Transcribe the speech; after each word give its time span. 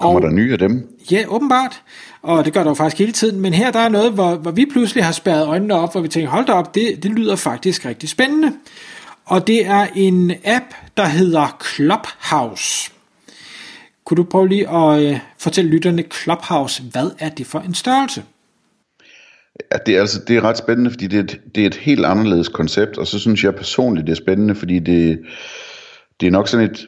Kommer 0.00 0.20
der 0.20 0.30
nye 0.30 0.52
af 0.52 0.58
dem? 0.58 0.98
Ja, 1.10 1.24
åbenbart. 1.28 1.82
Og 2.22 2.44
det 2.44 2.52
gør 2.52 2.62
der 2.62 2.70
jo 2.70 2.74
faktisk 2.74 2.98
hele 2.98 3.12
tiden. 3.12 3.40
Men 3.40 3.54
her 3.54 3.70
der 3.70 3.78
er 3.78 3.88
noget, 3.88 4.12
hvor, 4.12 4.34
hvor 4.34 4.50
vi 4.50 4.66
pludselig 4.72 5.04
har 5.04 5.12
spærret 5.12 5.46
øjnene 5.46 5.74
op, 5.74 5.92
hvor 5.92 6.00
vi 6.00 6.08
tænker, 6.08 6.30
hold 6.30 6.46
da 6.46 6.52
op, 6.52 6.74
det, 6.74 7.02
det 7.02 7.10
lyder 7.10 7.36
faktisk 7.36 7.86
rigtig 7.86 8.08
spændende. 8.08 8.52
Og 9.24 9.46
det 9.46 9.66
er 9.66 9.86
en 9.94 10.32
app, 10.44 10.64
der 10.96 11.04
hedder 11.04 11.56
Clubhouse. 11.74 12.90
Kunne 14.04 14.16
du 14.16 14.24
prøve 14.24 14.48
lige 14.48 14.70
at 14.70 15.02
øh, 15.02 15.18
fortælle 15.38 15.70
lytterne 15.70 16.04
Clubhouse, 16.22 16.82
hvad 16.92 17.10
er 17.18 17.28
det 17.28 17.46
for 17.46 17.60
en 17.60 17.74
størrelse? 17.74 18.22
Ja, 19.72 19.76
det 19.86 19.96
er, 19.96 20.00
altså, 20.00 20.20
det 20.28 20.36
er 20.36 20.44
ret 20.44 20.58
spændende, 20.58 20.90
fordi 20.90 21.06
det 21.06 21.18
er, 21.18 21.22
et, 21.22 21.40
det 21.54 21.62
er 21.62 21.66
et 21.66 21.74
helt 21.74 22.06
anderledes 22.06 22.48
koncept, 22.48 22.98
og 22.98 23.06
så 23.06 23.18
synes 23.18 23.44
jeg 23.44 23.54
personligt, 23.54 24.06
det 24.06 24.12
er 24.12 24.16
spændende, 24.16 24.54
fordi 24.54 24.78
det, 24.78 25.20
det 26.20 26.26
er 26.26 26.30
nok 26.30 26.48
sådan 26.48 26.70
et, 26.70 26.86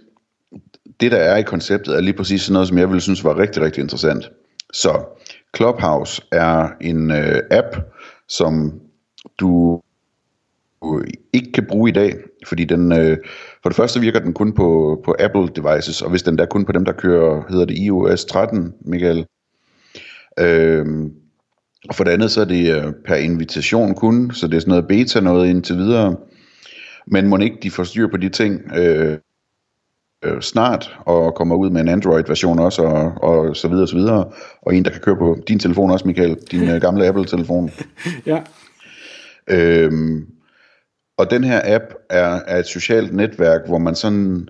det 1.00 1.12
der 1.12 1.18
er 1.18 1.36
i 1.36 1.42
konceptet, 1.42 1.96
er 1.96 2.00
lige 2.00 2.16
præcis 2.16 2.42
sådan 2.42 2.52
noget, 2.52 2.68
som 2.68 2.78
jeg 2.78 2.88
ville 2.88 3.00
synes 3.00 3.24
var 3.24 3.38
rigtig, 3.38 3.62
rigtig 3.62 3.82
interessant. 3.82 4.30
Så 4.72 5.04
Clubhouse 5.56 6.22
er 6.32 6.68
en 6.80 7.10
øh, 7.10 7.40
app, 7.50 7.76
som 8.28 8.80
du 9.40 9.80
ikke 11.32 11.52
kan 11.52 11.66
bruge 11.66 11.90
i 11.90 11.92
dag, 11.92 12.16
fordi 12.46 12.64
den, 12.64 12.92
øh, 12.92 13.16
for 13.62 13.68
det 13.68 13.76
første 13.76 14.00
virker 14.00 14.20
den 14.20 14.34
kun 14.34 14.52
på, 14.52 15.00
på 15.04 15.16
Apple 15.18 15.48
devices, 15.56 16.02
og 16.02 16.10
hvis 16.10 16.22
den 16.22 16.38
der 16.38 16.46
kun 16.46 16.64
på 16.64 16.72
dem, 16.72 16.84
der 16.84 16.92
kører, 16.92 17.42
hedder 17.50 17.64
det 17.64 17.78
iOS 17.78 18.24
13, 18.24 18.74
Michael. 18.80 19.26
Øh, 20.38 20.86
og 21.88 21.94
for 21.94 22.04
det 22.04 22.10
andet, 22.10 22.30
så 22.30 22.40
er 22.40 22.44
det 22.44 22.76
øh, 22.76 22.92
per 23.06 23.14
invitation 23.14 23.94
kun, 23.94 24.30
så 24.34 24.46
det 24.46 24.56
er 24.56 24.60
sådan 24.60 24.70
noget 24.70 24.88
beta 24.88 25.20
noget 25.20 25.50
indtil 25.50 25.76
videre. 25.76 26.16
Men 27.06 27.26
må 27.26 27.36
ikke 27.36 27.58
de 27.62 27.70
får 27.70 27.84
styr 27.84 28.08
på 28.08 28.16
de 28.16 28.28
ting 28.28 28.76
øh, 28.76 29.18
øh, 30.24 30.40
snart, 30.40 30.98
og 31.06 31.34
kommer 31.34 31.56
ud 31.56 31.70
med 31.70 31.80
en 31.80 31.88
Android-version 31.88 32.58
også, 32.58 32.82
og, 32.82 33.12
og 33.22 33.56
så 33.56 33.68
videre 33.68 33.84
og 33.84 33.88
så 33.88 33.96
videre. 33.96 34.24
Og 34.62 34.74
en, 34.74 34.84
der 34.84 34.90
kan 34.90 35.00
køre 35.00 35.16
på 35.16 35.38
din 35.48 35.58
telefon 35.58 35.90
også, 35.90 36.06
Michael, 36.06 36.36
din 36.50 36.68
øh, 36.68 36.80
gamle 36.80 37.06
Apple-telefon. 37.06 37.70
ja. 38.26 38.40
Øhm, 39.50 40.26
og 41.18 41.30
den 41.30 41.44
her 41.44 41.60
app 41.64 41.84
er, 42.10 42.40
er 42.46 42.58
et 42.58 42.66
socialt 42.66 43.14
netværk, 43.14 43.60
hvor 43.66 43.78
man 43.78 43.94
sådan 43.94 44.48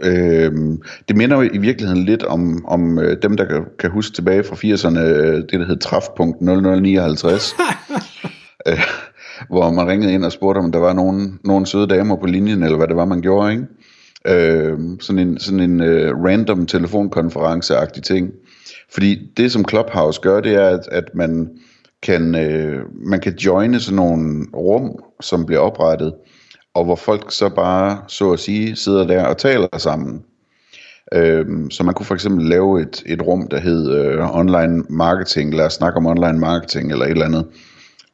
Øhm, 0.00 0.82
det 1.08 1.16
minder 1.16 1.36
jo 1.36 1.50
i 1.52 1.58
virkeligheden 1.58 2.04
lidt 2.04 2.22
om, 2.22 2.64
om 2.66 2.98
øh, 2.98 3.16
dem, 3.22 3.36
der 3.36 3.44
kan, 3.44 3.64
kan 3.78 3.90
huske 3.90 4.14
tilbage 4.14 4.44
fra 4.44 4.56
80'erne, 4.56 4.98
øh, 4.98 5.36
det 5.36 5.52
der 5.52 5.66
hed 5.66 5.76
Trafpunkt 5.76 6.40
0059, 6.40 7.54
øh, 8.68 8.78
hvor 9.48 9.70
man 9.70 9.88
ringede 9.88 10.12
ind 10.12 10.24
og 10.24 10.32
spurgte, 10.32 10.58
om 10.58 10.72
der 10.72 10.78
var 10.78 10.92
nogen, 10.92 11.38
nogen 11.44 11.66
søde 11.66 11.86
damer 11.86 12.16
på 12.16 12.26
linjen, 12.26 12.62
eller 12.62 12.76
hvad 12.76 12.88
det 12.88 12.96
var, 12.96 13.04
man 13.04 13.20
gjorde, 13.20 13.52
ikke? 13.52 13.64
Øh, 14.26 14.78
sådan 15.00 15.28
en, 15.28 15.38
sådan 15.38 15.60
en 15.60 15.80
øh, 15.80 16.16
random 16.16 16.66
telefonkonference-agtig 16.66 18.02
ting. 18.02 18.30
Fordi 18.92 19.32
det, 19.36 19.52
som 19.52 19.68
Clubhouse 19.68 20.20
gør, 20.20 20.40
det 20.40 20.54
er, 20.54 20.68
at, 20.68 20.88
at 20.92 21.04
man, 21.14 21.50
kan, 22.02 22.34
øh, 22.34 22.82
man 22.94 23.20
kan 23.20 23.34
joine 23.34 23.80
sådan 23.80 23.96
nogle 23.96 24.46
rum, 24.56 24.90
som 25.20 25.46
bliver 25.46 25.60
oprettet, 25.60 26.14
og 26.74 26.84
hvor 26.84 26.96
folk 26.96 27.32
så 27.32 27.48
bare, 27.48 27.98
så 28.08 28.32
at 28.32 28.40
sige, 28.40 28.76
sidder 28.76 29.06
der 29.06 29.24
og 29.24 29.38
taler 29.38 29.78
sammen. 29.78 30.22
Øhm, 31.14 31.70
så 31.70 31.84
man 31.84 31.94
kunne 31.94 32.06
for 32.06 32.14
eksempel 32.14 32.46
lave 32.46 32.82
et, 32.82 33.02
et 33.06 33.22
rum, 33.22 33.48
der 33.48 33.60
hed 33.60 33.94
øh, 33.94 34.36
online 34.36 34.84
marketing, 34.90 35.54
lad 35.54 35.66
os 35.66 35.72
snakke 35.72 35.96
om 35.96 36.06
online 36.06 36.38
marketing 36.38 36.92
eller 36.92 37.04
et 37.04 37.10
eller 37.10 37.24
andet. 37.24 37.46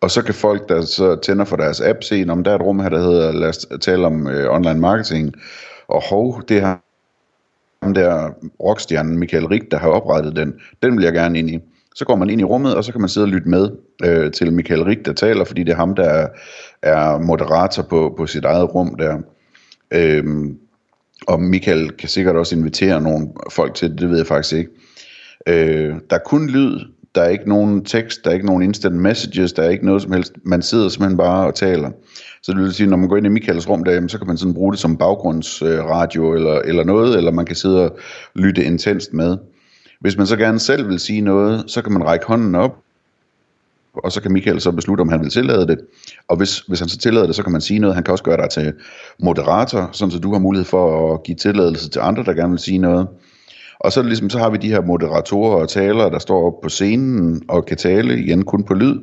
Og 0.00 0.10
så 0.10 0.22
kan 0.22 0.34
folk, 0.34 0.69
der 0.69 0.82
så 0.82 1.16
tænder 1.16 1.44
for 1.44 1.56
deres 1.56 1.80
app, 1.80 2.02
se, 2.02 2.26
om 2.28 2.44
der 2.44 2.50
er 2.50 2.54
et 2.54 2.62
rum 2.62 2.80
her, 2.80 2.88
der 2.88 2.98
hedder, 2.98 3.32
lad 3.32 3.48
os 3.48 3.66
tale 3.80 4.06
om 4.06 4.28
øh, 4.28 4.50
online 4.50 4.80
marketing. 4.80 5.34
Og 5.88 6.03
hov, 6.10 6.43
det 6.49 6.60
her 6.60 6.76
ham 7.82 7.94
der 7.94 8.31
rockstjernen 8.60 9.19
Michael 9.19 9.47
Rik, 9.47 9.71
der 9.71 9.78
har 9.78 9.88
oprettet 9.88 10.37
den, 10.37 10.54
den 10.82 10.97
vil 10.97 11.04
jeg 11.04 11.12
gerne 11.12 11.38
ind 11.38 11.50
i. 11.50 11.59
Så 11.94 12.04
går 12.04 12.16
man 12.16 12.31
ind 12.31 12.41
i 12.41 12.44
rummet, 12.44 12.75
og 12.75 12.84
så 12.84 12.93
kan 12.93 13.00
man 13.00 13.09
sidde 13.09 13.25
og 13.25 13.28
lytte 13.28 13.49
med 13.49 13.71
øh, 14.04 14.32
til 14.32 14.53
Michael 14.53 14.82
Rik, 14.82 15.06
der 15.06 15.12
taler, 15.12 15.44
fordi 15.44 15.62
det 15.62 15.72
er 15.72 15.76
ham, 15.76 15.94
der 15.94 16.04
er, 16.04 16.28
er 16.82 17.19
moderator 17.19 17.82
på, 17.82 18.15
på 18.16 18.26
sit 18.26 18.44
eget 18.44 18.75
rum 18.75 18.94
der. 18.99 19.19
Øhm, 19.91 20.59
og 21.26 21.41
Michael 21.41 21.91
kan 21.91 22.09
sikkert 22.09 22.37
også 22.37 22.56
invitere 22.56 23.00
nogle 23.00 23.28
folk 23.50 23.75
til 23.75 23.91
det, 23.91 24.00
det 24.00 24.10
ved 24.10 24.16
jeg 24.16 24.26
faktisk 24.26 24.55
ikke. 24.55 24.70
Øh, 25.47 25.94
der 26.10 26.16
er 26.16 26.25
kun 26.25 26.50
lyd, 26.50 26.81
der 27.15 27.22
er 27.22 27.28
ikke 27.28 27.49
nogen 27.49 27.84
tekst, 27.84 28.25
der 28.25 28.31
er 28.31 28.34
ikke 28.34 28.47
nogen 28.47 28.62
instant 28.62 28.97
messages, 28.97 29.53
der 29.53 29.62
er 29.62 29.69
ikke 29.69 29.87
noget 29.87 30.03
som 30.03 30.12
helst. 30.12 30.32
Man 30.44 30.62
sidder 30.62 30.88
simpelthen 30.88 31.19
bare 31.19 31.47
og 31.47 31.55
taler. 31.55 31.91
Så 32.43 32.53
det 32.53 32.60
vil 32.60 32.75
sige, 32.75 32.87
når 32.87 32.97
man 32.97 33.09
går 33.09 33.16
ind 33.16 33.26
i 33.26 33.28
Michaels 33.28 33.69
rum 33.69 33.84
der, 33.84 34.09
så 34.09 34.19
kan 34.19 34.26
man 34.26 34.37
sådan 34.37 34.54
bruge 34.54 34.72
det 34.72 34.81
som 34.81 34.97
baggrundsradio 34.97 36.32
øh, 36.32 36.38
eller, 36.38 36.60
eller 36.60 36.84
noget, 36.84 37.16
eller 37.16 37.31
man 37.31 37.47
kan 37.47 37.56
sidde 37.56 37.84
og 37.84 37.99
lytte 38.34 38.65
intenst 38.65 39.12
med. 39.12 39.37
Hvis 40.00 40.16
man 40.16 40.26
så 40.26 40.37
gerne 40.37 40.59
selv 40.59 40.88
vil 40.88 40.99
sige 40.99 41.21
noget, 41.21 41.65
så 41.66 41.82
kan 41.82 41.93
man 41.93 42.04
række 42.04 42.26
hånden 42.26 42.54
op, 42.54 42.76
og 43.94 44.12
så 44.12 44.22
kan 44.22 44.32
Michael 44.32 44.60
så 44.60 44.72
beslutte, 44.72 45.03
om 45.03 45.09
han 45.09 45.21
vil 45.21 45.31
tillade 45.31 45.66
det. 45.66 45.78
Og 46.28 46.37
hvis, 46.37 46.60
hvis 46.60 46.81
han 46.81 46.88
så 46.88 46.99
tillader 46.99 47.26
det, 47.26 47.34
så 47.34 47.43
kan 47.43 47.53
man 47.53 47.60
sige 47.60 47.78
noget. 47.78 47.94
Han 47.94 48.04
kan 48.04 48.12
også 48.12 48.25
gøre 48.25 48.37
dig 48.37 48.50
til 48.50 48.72
moderator, 49.19 49.91
sådan 49.93 50.12
så 50.12 50.19
du 50.19 50.32
har 50.32 50.38
mulighed 50.38 50.65
for 50.65 51.15
at 51.15 51.22
give 51.22 51.37
tilladelse 51.37 51.88
til 51.91 52.00
andre, 52.00 52.25
der 52.25 52.32
gerne 52.32 52.50
vil 52.50 52.59
sige 52.59 52.78
noget. 52.78 53.09
Og 53.81 53.93
så, 53.93 54.03
ligesom, 54.03 54.31
så 54.31 54.38
har 54.38 54.50
vi 54.50 54.56
de 54.56 54.69
her 54.69 54.81
moderatorer 54.81 55.62
og 55.62 55.69
talere, 55.69 56.10
der 56.10 56.19
står 56.19 56.47
op 56.47 56.60
på 56.62 56.69
scenen 56.69 57.43
og 57.49 57.66
kan 57.66 57.76
tale 57.76 58.19
igen 58.19 58.44
kun 58.44 58.65
på 58.65 58.75
lyd, 58.75 59.00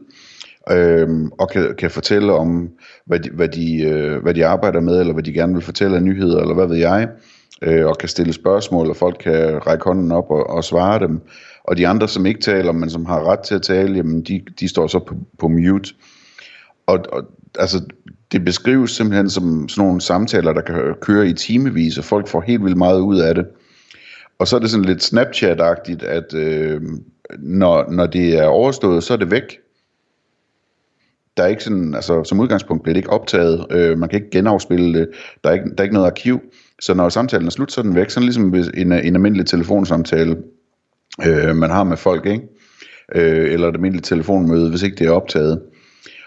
øhm, 0.71 1.31
og 1.31 1.49
kan, 1.49 1.75
kan 1.77 1.91
fortælle 1.91 2.33
om, 2.33 2.69
hvad 3.05 3.19
de, 3.19 3.29
hvad, 3.29 3.47
de, 3.49 3.81
øh, 3.81 4.21
hvad 4.23 4.33
de 4.33 4.45
arbejder 4.45 4.79
med, 4.79 4.99
eller 4.99 5.13
hvad 5.13 5.23
de 5.23 5.33
gerne 5.33 5.53
vil 5.53 5.63
fortælle 5.63 5.95
af 5.95 6.03
nyheder, 6.03 6.41
eller 6.41 6.53
hvad 6.53 6.67
ved 6.67 6.77
jeg, 6.77 7.09
øh, 7.61 7.85
og 7.85 7.97
kan 7.97 8.09
stille 8.09 8.33
spørgsmål, 8.33 8.89
og 8.89 8.95
folk 8.95 9.17
kan 9.23 9.67
række 9.67 9.83
hånden 9.83 10.11
op 10.11 10.29
og, 10.29 10.49
og 10.49 10.63
svare 10.63 10.99
dem. 10.99 11.21
Og 11.63 11.77
de 11.77 11.87
andre, 11.87 12.07
som 12.07 12.25
ikke 12.25 12.41
taler, 12.41 12.71
men 12.71 12.89
som 12.89 13.05
har 13.05 13.31
ret 13.31 13.39
til 13.39 13.55
at 13.55 13.61
tale, 13.61 13.95
jamen 13.95 14.21
de, 14.21 14.41
de 14.59 14.67
står 14.67 14.87
så 14.87 14.99
på, 14.99 15.15
på 15.39 15.47
mute. 15.47 15.93
Og, 16.87 16.99
og 17.11 17.23
altså, 17.59 17.81
det 18.31 18.45
beskrives 18.45 18.91
simpelthen 18.91 19.29
som 19.29 19.69
sådan 19.69 19.85
nogle 19.85 20.01
samtaler, 20.01 20.53
der 20.53 20.61
kan 20.61 20.95
køre 21.01 21.27
i 21.27 21.33
timevis, 21.33 21.97
og 21.97 22.03
folk 22.03 22.27
får 22.27 22.41
helt 22.41 22.63
vildt 22.63 22.77
meget 22.77 22.99
ud 22.99 23.19
af 23.19 23.35
det. 23.35 23.45
Og 24.39 24.47
så 24.47 24.55
er 24.55 24.59
det 24.59 24.69
sådan 24.69 24.85
lidt 24.85 25.03
Snapchat-agtigt, 25.03 26.05
at 26.05 26.33
øh, 26.33 26.81
når, 27.39 27.91
når 27.91 28.05
det 28.05 28.37
er 28.37 28.45
overstået, 28.45 29.03
så 29.03 29.13
er 29.13 29.17
det 29.17 29.31
væk. 29.31 29.59
Der 31.37 31.43
er 31.43 31.47
ikke 31.47 31.63
sådan, 31.63 31.95
altså 31.95 32.23
som 32.23 32.39
udgangspunkt 32.39 32.83
bliver 32.83 32.93
det 32.93 32.99
ikke 32.99 33.09
optaget, 33.09 33.65
øh, 33.71 33.97
man 33.97 34.09
kan 34.09 34.17
ikke 34.17 34.31
genafspille 34.31 34.99
det, 34.99 35.09
der 35.43 35.49
er 35.49 35.53
ikke, 35.53 35.65
der 35.65 35.75
er 35.77 35.83
ikke 35.83 35.93
noget 35.93 36.07
arkiv. 36.07 36.41
Så 36.81 36.93
når 36.93 37.09
samtalen 37.09 37.47
er 37.47 37.51
slut, 37.51 37.71
så 37.71 37.81
er 37.81 37.83
den 37.83 37.95
væk, 37.95 38.09
sådan 38.09 38.23
ligesom 38.23 38.55
en, 38.55 38.91
en 38.91 39.15
almindelig 39.15 39.45
telefonsamtale, 39.45 40.37
øh, 41.27 41.55
man 41.55 41.69
har 41.69 41.83
med 41.83 41.97
folk, 41.97 42.25
ikke? 42.25 42.47
Øh, 43.15 43.53
eller 43.53 43.67
et 43.67 43.73
almindeligt 43.73 44.05
telefonmøde, 44.05 44.69
hvis 44.69 44.83
ikke 44.83 44.95
det 44.97 45.07
er 45.07 45.11
optaget. 45.11 45.61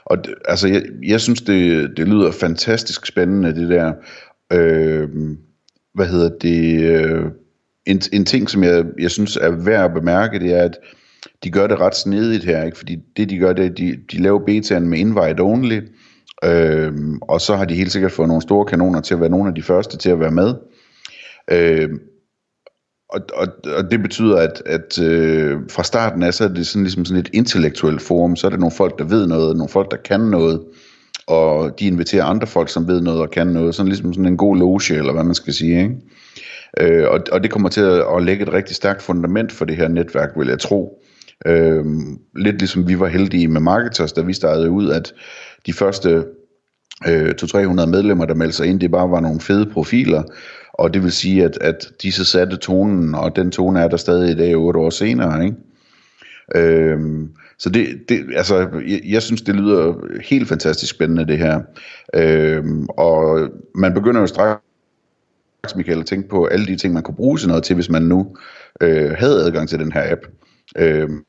Og 0.05 0.25
det, 0.25 0.35
altså, 0.45 0.69
jeg, 0.69 0.83
jeg 1.07 1.21
synes, 1.21 1.41
det, 1.41 1.91
det 1.97 2.09
lyder 2.09 2.31
fantastisk 2.31 3.07
spændende, 3.07 3.55
det 3.55 3.69
der, 3.69 3.93
øh, 4.53 5.09
hvad 5.95 6.07
hedder 6.07 6.29
det, 6.29 6.83
øh, 6.83 7.25
en, 7.87 8.01
en 8.13 8.25
ting, 8.25 8.51
som 8.51 8.65
jeg, 8.65 8.85
jeg 8.99 9.11
synes 9.11 9.37
er 9.37 9.51
værd 9.51 9.85
at 9.85 9.95
bemærke, 9.95 10.39
det 10.39 10.53
er, 10.53 10.63
at 10.63 10.77
de 11.45 11.51
gør 11.51 11.67
det 11.67 11.81
ret 11.81 11.97
snedigt 11.97 12.45
her, 12.45 12.65
ikke? 12.65 12.79
fordi 12.79 12.97
det 13.17 13.31
de 13.31 13.39
gør, 13.39 13.53
det 13.53 13.67
er, 13.67 13.71
de, 13.71 13.97
de 14.13 14.23
laver 14.23 14.39
betaen 14.39 14.89
med 14.89 14.99
invite 14.99 15.41
only, 15.41 15.81
øhm, 16.45 17.19
og 17.23 17.41
så 17.41 17.57
har 17.57 17.65
de 17.65 17.75
helt 17.75 17.93
sikkert 17.93 18.13
fået 18.13 18.29
nogle 18.29 18.43
store 18.43 18.65
kanoner 18.65 19.01
til 19.01 19.15
at 19.15 19.21
være 19.21 19.31
nogle 19.31 19.49
af 19.49 19.55
de 19.55 19.63
første 19.63 19.97
til 19.97 20.11
at 20.11 20.21
være 20.21 20.31
med. 20.31 20.55
Øhm, 21.51 22.01
og, 23.11 23.21
og, 23.35 23.47
og 23.77 23.91
det 23.91 24.03
betyder, 24.03 24.37
at, 24.37 24.63
at 24.67 24.99
øh, 25.03 25.61
fra 25.71 25.83
starten 25.83 26.23
af, 26.23 26.35
så 26.35 26.45
er 26.45 26.49
det 26.49 26.67
sådan, 26.67 26.83
ligesom 26.83 27.05
sådan 27.05 27.21
et 27.21 27.31
intellektuelt 27.33 28.03
forum, 28.03 28.37
så 28.37 28.47
er 28.47 28.51
det 28.51 28.61
nogle 28.61 28.77
folk, 28.77 28.99
der 28.99 29.05
ved 29.05 29.27
noget, 29.27 29.57
nogle 29.57 29.69
folk, 29.69 29.91
der 29.91 29.97
kan 29.97 30.21
noget, 30.21 30.61
og 31.27 31.81
de 31.81 31.87
inviterer 31.87 32.25
andre 32.25 32.47
folk, 32.47 32.69
som 32.69 32.89
ved 32.89 33.01
noget 33.01 33.21
og 33.21 33.31
kan 33.31 33.47
noget, 33.47 33.75
sådan 33.75 33.89
ligesom 33.89 34.13
sådan 34.13 34.27
en 34.27 34.37
god 34.37 34.57
loge, 34.57 34.95
eller 34.95 35.13
hvad 35.13 35.25
man 35.25 35.35
skal 35.35 35.53
sige, 35.53 35.83
ikke? 35.83 35.97
Øh, 36.81 37.09
og, 37.09 37.21
og 37.33 37.43
det 37.43 37.51
kommer 37.51 37.69
til 37.69 37.81
at, 37.81 38.05
at 38.17 38.23
lægge 38.23 38.43
et 38.43 38.53
rigtig 38.53 38.77
stærkt 38.77 39.03
fundament 39.03 39.53
for 39.53 39.65
det 39.65 39.77
her 39.77 39.89
netværk, 39.89 40.31
vil 40.37 40.49
jeg 40.49 40.59
tro. 40.59 41.03
Øh, 41.47 41.85
lidt 42.37 42.59
ligesom 42.59 42.89
vi 42.89 43.01
var 43.01 43.07
heldige 43.07 43.49
med 43.49 43.61
Marketers, 43.61 44.13
da 44.13 44.21
vi 44.21 44.33
startede 44.33 44.71
ud, 44.71 44.91
at 44.91 45.15
de 45.67 45.73
første 45.73 46.25
øh, 47.09 47.35
200-300 47.43 47.87
medlemmer, 47.87 48.27
der 48.27 48.35
meldte 48.35 48.57
sig 48.57 48.67
ind, 48.67 48.81
det 48.81 48.91
bare 48.91 49.11
var 49.11 49.21
nogle 49.21 49.41
fede 49.41 49.67
profiler, 49.67 50.23
og 50.73 50.95
det 50.95 51.03
vil 51.03 51.13
sige, 51.13 51.45
at, 51.45 51.59
at 51.61 51.89
de 52.03 52.13
så 52.13 52.25
satte 52.25 52.57
tonen, 52.57 53.15
og 53.15 53.37
den 53.37 53.51
tone 53.51 53.81
er 53.81 53.89
der 53.89 53.97
stadig 53.97 54.31
i 54.31 54.37
dag, 54.37 54.57
otte 54.57 54.81
år 54.81 54.91
senere, 54.91 55.45
ikke? 55.45 55.57
Øhm, 56.55 57.31
så 57.59 57.71
det, 57.71 58.09
det 58.09 58.27
altså, 58.37 58.59
jeg, 58.87 59.01
jeg 59.05 59.23
synes, 59.23 59.43
det 59.43 59.55
lyder 59.55 59.95
helt 60.25 60.49
fantastisk 60.49 60.95
spændende, 60.95 61.27
det 61.27 61.39
her. 61.39 61.61
Øhm, 62.15 62.87
og 62.89 63.49
man 63.75 63.95
begynder 63.95 64.21
jo 64.21 64.27
straks, 64.27 64.61
Michael, 65.77 66.01
at 66.01 66.07
tænke 66.07 66.29
på 66.29 66.45
alle 66.47 66.67
de 66.67 66.77
ting, 66.77 66.95
man 66.95 67.03
kunne 67.03 67.17
bruge 67.17 67.39
sådan 67.39 67.49
noget 67.49 67.65
til, 67.65 67.75
hvis 67.75 67.91
man 67.91 68.03
nu 68.03 68.37
øh, 68.81 69.11
havde 69.11 69.45
adgang 69.45 69.69
til 69.69 69.79
den 69.79 69.93
her 69.93 70.13
app. 70.13 70.21
Øhm, 70.79 71.25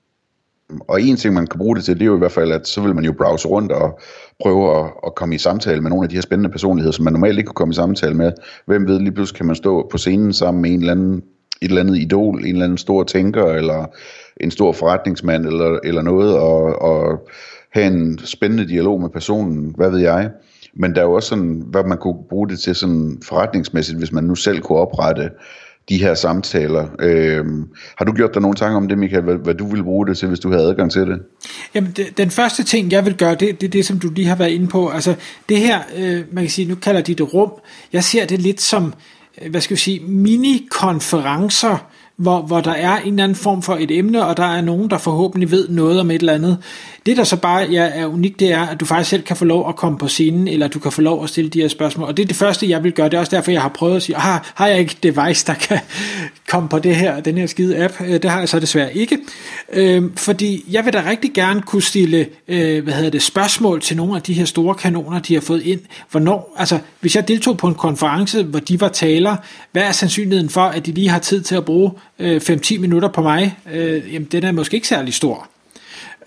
og 0.87 1.01
en 1.01 1.15
ting, 1.15 1.33
man 1.33 1.47
kan 1.47 1.57
bruge 1.57 1.75
det 1.75 1.83
til, 1.83 1.93
det 1.93 2.01
er 2.01 2.05
jo 2.05 2.15
i 2.15 2.19
hvert 2.19 2.31
fald, 2.31 2.51
at 2.51 2.67
så 2.67 2.81
vil 2.81 2.95
man 2.95 3.05
jo 3.05 3.13
browse 3.13 3.47
rundt 3.47 3.71
og 3.71 3.99
prøve 4.41 4.79
at, 4.79 4.91
at 5.05 5.15
komme 5.15 5.35
i 5.35 5.37
samtale 5.37 5.81
med 5.81 5.89
nogle 5.89 6.03
af 6.03 6.09
de 6.09 6.15
her 6.15 6.21
spændende 6.21 6.49
personligheder, 6.49 6.91
som 6.91 7.03
man 7.03 7.13
normalt 7.13 7.37
ikke 7.37 7.47
kunne 7.47 7.55
komme 7.55 7.71
i 7.71 7.75
samtale 7.75 8.13
med. 8.13 8.31
Hvem 8.65 8.87
ved, 8.87 8.99
lige 8.99 9.11
pludselig 9.11 9.37
kan 9.37 9.45
man 9.45 9.55
stå 9.55 9.87
på 9.91 9.97
scenen 9.97 10.33
sammen 10.33 10.61
med 10.61 10.71
en 10.71 10.79
eller 10.79 10.91
anden, 10.91 11.23
et 11.61 11.69
eller 11.69 11.81
andet 11.81 11.97
idol, 11.97 12.39
en 12.39 12.45
eller 12.45 12.63
anden 12.63 12.77
stor 12.77 13.03
tænker, 13.03 13.45
eller 13.45 13.85
en 14.41 14.51
stor 14.51 14.71
forretningsmand, 14.71 15.45
eller, 15.45 15.79
eller 15.83 16.01
noget, 16.01 16.37
og, 16.37 16.81
og 16.81 17.27
have 17.71 17.87
en 17.87 18.19
spændende 18.25 18.67
dialog 18.67 19.01
med 19.01 19.09
personen, 19.09 19.73
hvad 19.77 19.89
ved 19.89 19.99
jeg. 19.99 20.31
Men 20.73 20.95
der 20.95 21.01
er 21.01 21.05
jo 21.05 21.13
også 21.13 21.29
sådan, 21.29 21.63
hvad 21.67 21.83
man 21.83 21.97
kunne 21.97 22.17
bruge 22.29 22.49
det 22.49 22.59
til 22.59 22.75
sådan 22.75 23.17
forretningsmæssigt, 23.23 23.97
hvis 23.97 24.11
man 24.11 24.23
nu 24.23 24.35
selv 24.35 24.61
kunne 24.61 24.77
oprette 24.77 25.29
de 25.89 25.97
her 25.97 26.13
samtaler. 26.13 26.87
Øhm, 26.99 27.67
har 27.97 28.05
du 28.05 28.11
gjort 28.11 28.33
dig 28.33 28.41
nogle 28.41 28.55
tanker 28.55 28.77
om 28.77 28.87
det, 28.87 28.97
Michael, 28.97 29.23
hvad, 29.23 29.35
hvad 29.35 29.53
du 29.53 29.67
ville 29.67 29.83
bruge 29.83 30.07
det 30.07 30.17
til, 30.17 30.27
hvis 30.27 30.39
du 30.39 30.51
havde 30.51 30.63
adgang 30.63 30.91
til 30.91 31.01
det? 31.01 31.19
Jamen, 31.75 31.91
det, 31.97 32.17
den 32.17 32.29
første 32.29 32.63
ting, 32.63 32.91
jeg 32.91 33.05
vil 33.05 33.15
gøre, 33.15 33.35
det 33.35 33.49
er 33.49 33.53
det, 33.53 33.73
det, 33.73 33.85
som 33.85 33.99
du 33.99 34.09
lige 34.09 34.27
har 34.27 34.35
været 34.35 34.49
inde 34.49 34.67
på. 34.67 34.89
Altså, 34.89 35.15
det 35.49 35.57
her, 35.57 35.79
øh, 35.97 36.23
man 36.31 36.43
kan 36.43 36.51
sige, 36.51 36.67
nu 36.67 36.75
kalder 36.75 37.01
de 37.01 37.15
det 37.15 37.33
rum. 37.33 37.51
Jeg 37.93 38.03
ser 38.03 38.25
det 38.25 38.39
lidt 38.39 38.61
som, 38.61 38.93
øh, 39.41 39.51
hvad 39.51 39.61
skal 39.61 39.75
vi 39.75 39.79
sige, 39.79 39.99
mini-konferencer, 39.99 41.89
hvor, 42.19 42.41
hvor 42.41 42.61
der 42.61 42.71
er 42.71 42.97
en 42.97 43.13
eller 43.13 43.23
anden 43.23 43.35
form 43.35 43.61
for 43.61 43.75
et 43.75 43.91
emne, 43.91 44.25
og 44.25 44.37
der 44.37 44.43
er 44.43 44.61
nogen, 44.61 44.89
der 44.89 44.97
forhåbentlig 44.97 45.51
ved 45.51 45.67
noget 45.69 45.99
om 45.99 46.11
et 46.11 46.19
eller 46.19 46.33
andet. 46.33 46.57
Det, 47.05 47.17
der 47.17 47.23
så 47.23 47.37
bare 47.37 47.67
ja, 47.71 47.89
er 47.93 48.05
unikt, 48.05 48.39
det 48.39 48.51
er, 48.51 48.61
at 48.61 48.79
du 48.79 48.85
faktisk 48.85 49.09
selv 49.09 49.23
kan 49.23 49.35
få 49.35 49.45
lov 49.45 49.69
at 49.69 49.75
komme 49.75 49.97
på 49.97 50.07
scenen, 50.07 50.47
eller 50.47 50.67
du 50.67 50.79
kan 50.79 50.91
få 50.91 51.01
lov 51.01 51.23
at 51.23 51.29
stille 51.29 51.49
de 51.49 51.61
her 51.61 51.67
spørgsmål. 51.67 52.07
Og 52.07 52.17
det 52.17 52.23
er 52.23 52.27
det 52.27 52.35
første, 52.35 52.69
jeg 52.69 52.83
vil 52.83 52.91
gøre. 52.91 53.09
Det 53.09 53.13
er 53.13 53.19
også 53.19 53.35
derfor, 53.35 53.51
jeg 53.51 53.61
har 53.61 53.69
prøvet 53.69 53.95
at 53.95 54.03
sige, 54.03 54.15
ah, 54.15 54.39
har 54.53 54.67
jeg 54.67 54.79
ikke 54.79 54.91
et 54.91 55.03
device, 55.03 55.47
der 55.47 55.53
kan 55.53 55.79
komme 56.51 56.69
på 56.69 56.79
det 56.79 56.95
her, 56.95 57.19
den 57.19 57.37
her 57.37 57.47
skide 57.47 57.83
app? 57.83 58.01
Øh, 58.01 58.13
det 58.13 58.25
har 58.25 58.39
jeg 58.39 58.49
så 58.49 58.59
desværre 58.59 58.97
ikke. 58.97 59.17
Øhm, 59.73 60.15
fordi 60.15 60.65
jeg 60.71 60.85
vil 60.85 60.93
da 60.93 61.03
rigtig 61.09 61.33
gerne 61.33 61.61
kunne 61.61 61.81
stille 61.81 62.27
øh, 62.47 62.83
hvad 62.83 62.93
hedder 62.93 63.09
det, 63.09 63.21
spørgsmål 63.21 63.81
til 63.81 63.97
nogle 63.97 64.15
af 64.15 64.21
de 64.21 64.33
her 64.33 64.45
store 64.45 64.75
kanoner, 64.75 65.19
de 65.19 65.33
har 65.33 65.41
fået 65.41 65.63
ind. 65.63 65.79
Hvornår, 66.11 66.55
altså, 66.57 66.79
hvis 66.99 67.15
jeg 67.15 67.27
deltog 67.27 67.57
på 67.57 67.67
en 67.67 67.75
konference, 67.75 68.43
hvor 68.43 68.59
de 68.59 68.81
var 68.81 68.89
taler, 68.89 69.35
hvad 69.71 69.83
er 69.83 69.91
sandsynligheden 69.91 70.49
for, 70.49 70.61
at 70.61 70.85
de 70.85 70.91
lige 70.91 71.09
har 71.09 71.19
tid 71.19 71.41
til 71.41 71.55
at 71.55 71.65
bruge 71.65 71.91
øh, 72.19 72.41
5-10 72.49 72.79
minutter 72.79 73.09
på 73.09 73.21
mig? 73.21 73.57
Øh, 73.73 74.13
jamen, 74.13 74.27
den 74.31 74.43
er 74.43 74.51
måske 74.51 74.75
ikke 74.75 74.87
særlig 74.87 75.13
stor. 75.13 75.47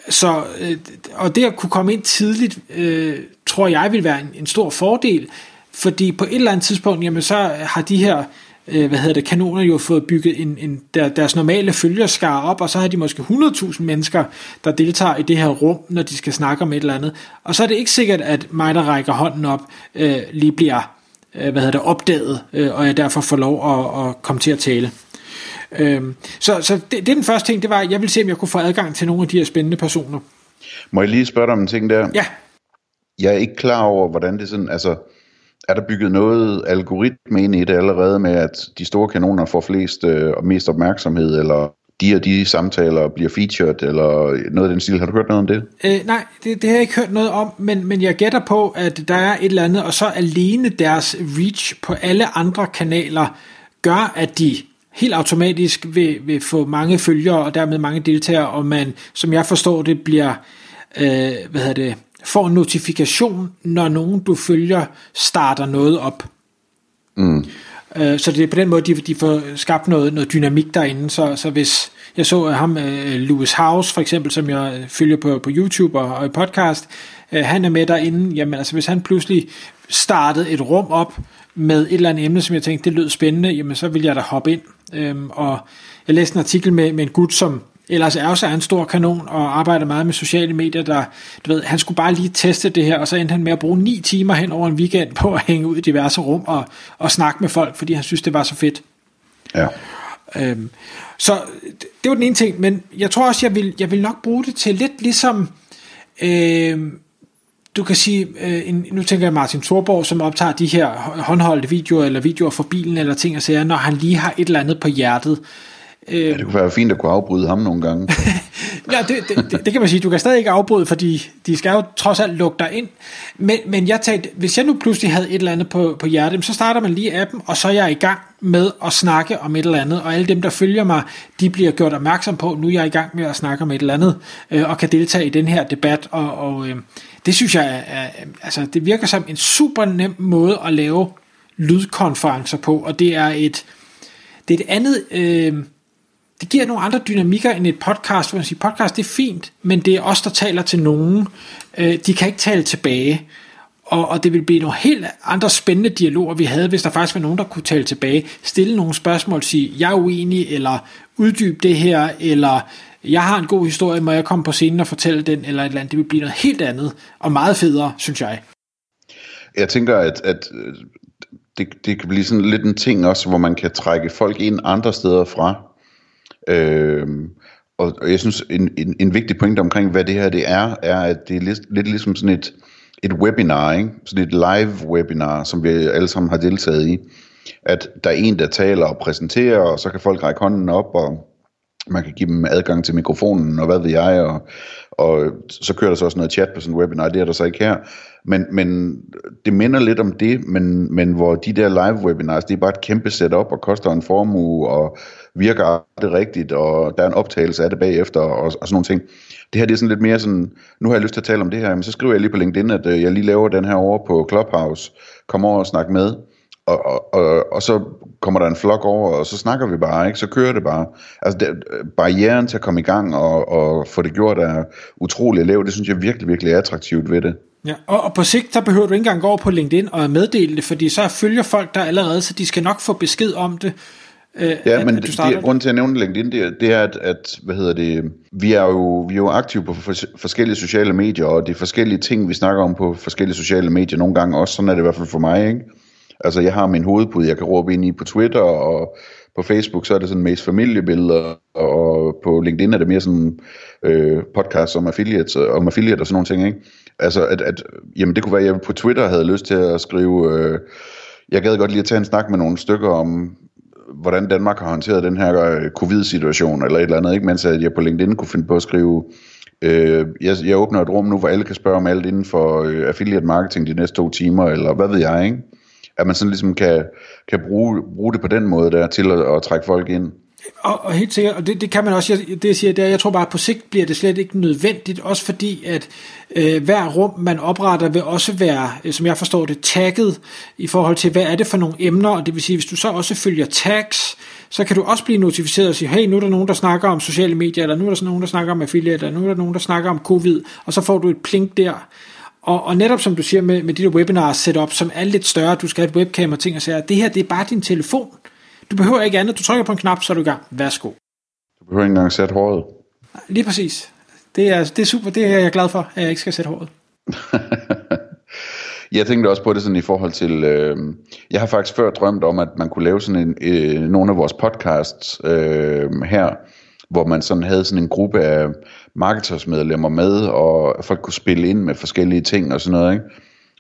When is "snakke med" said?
97.11-97.49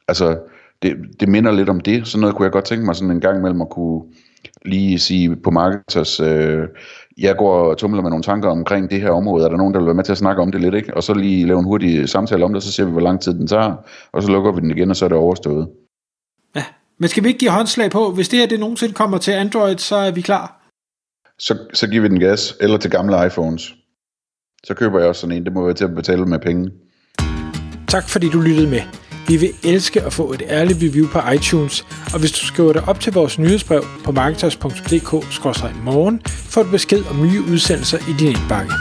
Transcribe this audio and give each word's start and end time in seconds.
Altså, 0.09 0.39
det, 0.83 0.97
det 1.21 1.29
minder 1.29 1.53
lidt 1.53 1.69
om 1.69 1.81
det. 1.81 2.09
Sådan 2.09 2.21
noget 2.21 2.37
kunne 2.37 2.45
jeg 2.45 2.53
godt 2.53 2.65
tænke 2.65 2.85
mig 2.85 2.97
sådan 2.97 3.11
en 3.11 3.21
gang 3.21 3.39
imellem 3.39 3.61
at 3.61 3.71
kunne 3.71 4.03
lige 4.65 4.99
sige 4.99 5.37
på 5.37 5.51
marketers, 5.51 6.21
øh, 6.21 6.69
jeg 7.19 7.37
går 7.37 7.71
og 7.71 7.79
tumler 7.79 8.03
med 8.03 8.11
nogle 8.11 8.23
tanker 8.23 8.49
omkring 8.49 8.91
det 8.91 9.01
her 9.01 9.11
område, 9.11 9.45
er 9.45 9.49
der 9.49 9.57
nogen, 9.57 9.75
der 9.75 9.81
vil 9.81 9.87
være 9.87 9.95
med 9.95 10.05
til 10.05 10.12
at 10.12 10.19
snakke 10.19 10.43
om 10.43 10.53
det 10.53 10.61
lidt, 10.61 10.75
ikke? 10.75 10.97
Og 10.97 11.03
så 11.03 11.15
lige 11.15 11.47
lave 11.47 11.59
en 11.59 11.65
hurtig 11.65 12.09
samtale 12.09 12.45
om 12.45 12.53
det, 12.53 12.62
så 12.62 12.73
ser 12.73 12.85
vi, 12.85 12.91
hvor 12.91 13.01
lang 13.01 13.21
tid 13.21 13.35
den 13.35 13.47
tager, 13.47 13.75
og 14.12 14.23
så 14.23 14.31
lukker 14.31 14.53
vi 14.53 14.61
den 14.61 14.71
igen, 14.71 14.91
og 14.91 14.97
så 14.97 15.05
er 15.05 15.09
det 15.09 15.19
overstået. 15.19 15.69
Ja, 16.57 16.65
men 16.99 17.09
skal 17.09 17.23
vi 17.23 17.29
ikke 17.29 17.41
give 17.41 17.51
håndslag 17.51 17.91
på, 17.91 18.11
hvis 18.11 18.29
det 18.29 18.39
her 18.39 18.47
det 18.47 18.61
nogensinde 18.61 18.95
kommer 18.95 19.19
til 19.19 19.33
Android, 19.33 19.79
så 19.79 19.97
er 19.97 20.11
vi 20.11 20.21
klar? 20.21 20.62
Så, 21.46 21.58
så 21.75 21.87
giver 21.87 22.02
vi 22.02 22.08
den 22.08 22.20
gas, 22.20 22.56
eller 22.61 22.76
til 22.76 22.90
gamle 22.90 23.26
iPhones. 23.26 23.75
Så 24.64 24.75
køber 24.75 24.99
jeg 24.99 25.08
også 25.08 25.20
sådan 25.20 25.37
en, 25.37 25.44
det 25.44 25.52
må 25.52 25.64
være 25.64 25.75
til 25.75 25.84
at 25.84 25.94
betale 25.94 26.26
med 26.26 26.38
penge. 26.38 26.70
Tak 27.88 28.08
fordi 28.08 28.28
du 28.28 28.40
lyttede 28.40 28.70
med. 28.70 28.80
Vi 29.28 29.37
vil 29.37 29.50
elske 29.64 30.02
at 30.02 30.12
få 30.12 30.32
et 30.32 30.42
ærligt 30.49 30.78
review 30.82 31.08
på 31.08 31.20
iTunes, 31.34 31.87
og 32.14 32.20
hvis 32.20 32.32
du 32.32 32.46
skriver 32.46 32.72
dig 32.72 32.88
op 32.88 33.00
til 33.00 33.12
vores 33.12 33.38
nyhedsbrev 33.38 33.84
på 34.04 34.12
marketers.dk-morgen, 34.12 36.20
får 36.26 36.62
du 36.62 36.70
besked 36.70 37.04
om 37.11 37.22
nye 37.22 37.42
udsendelser 37.52 37.99
i 37.99 38.12
din 38.18 38.28
indbakke. 38.28 38.72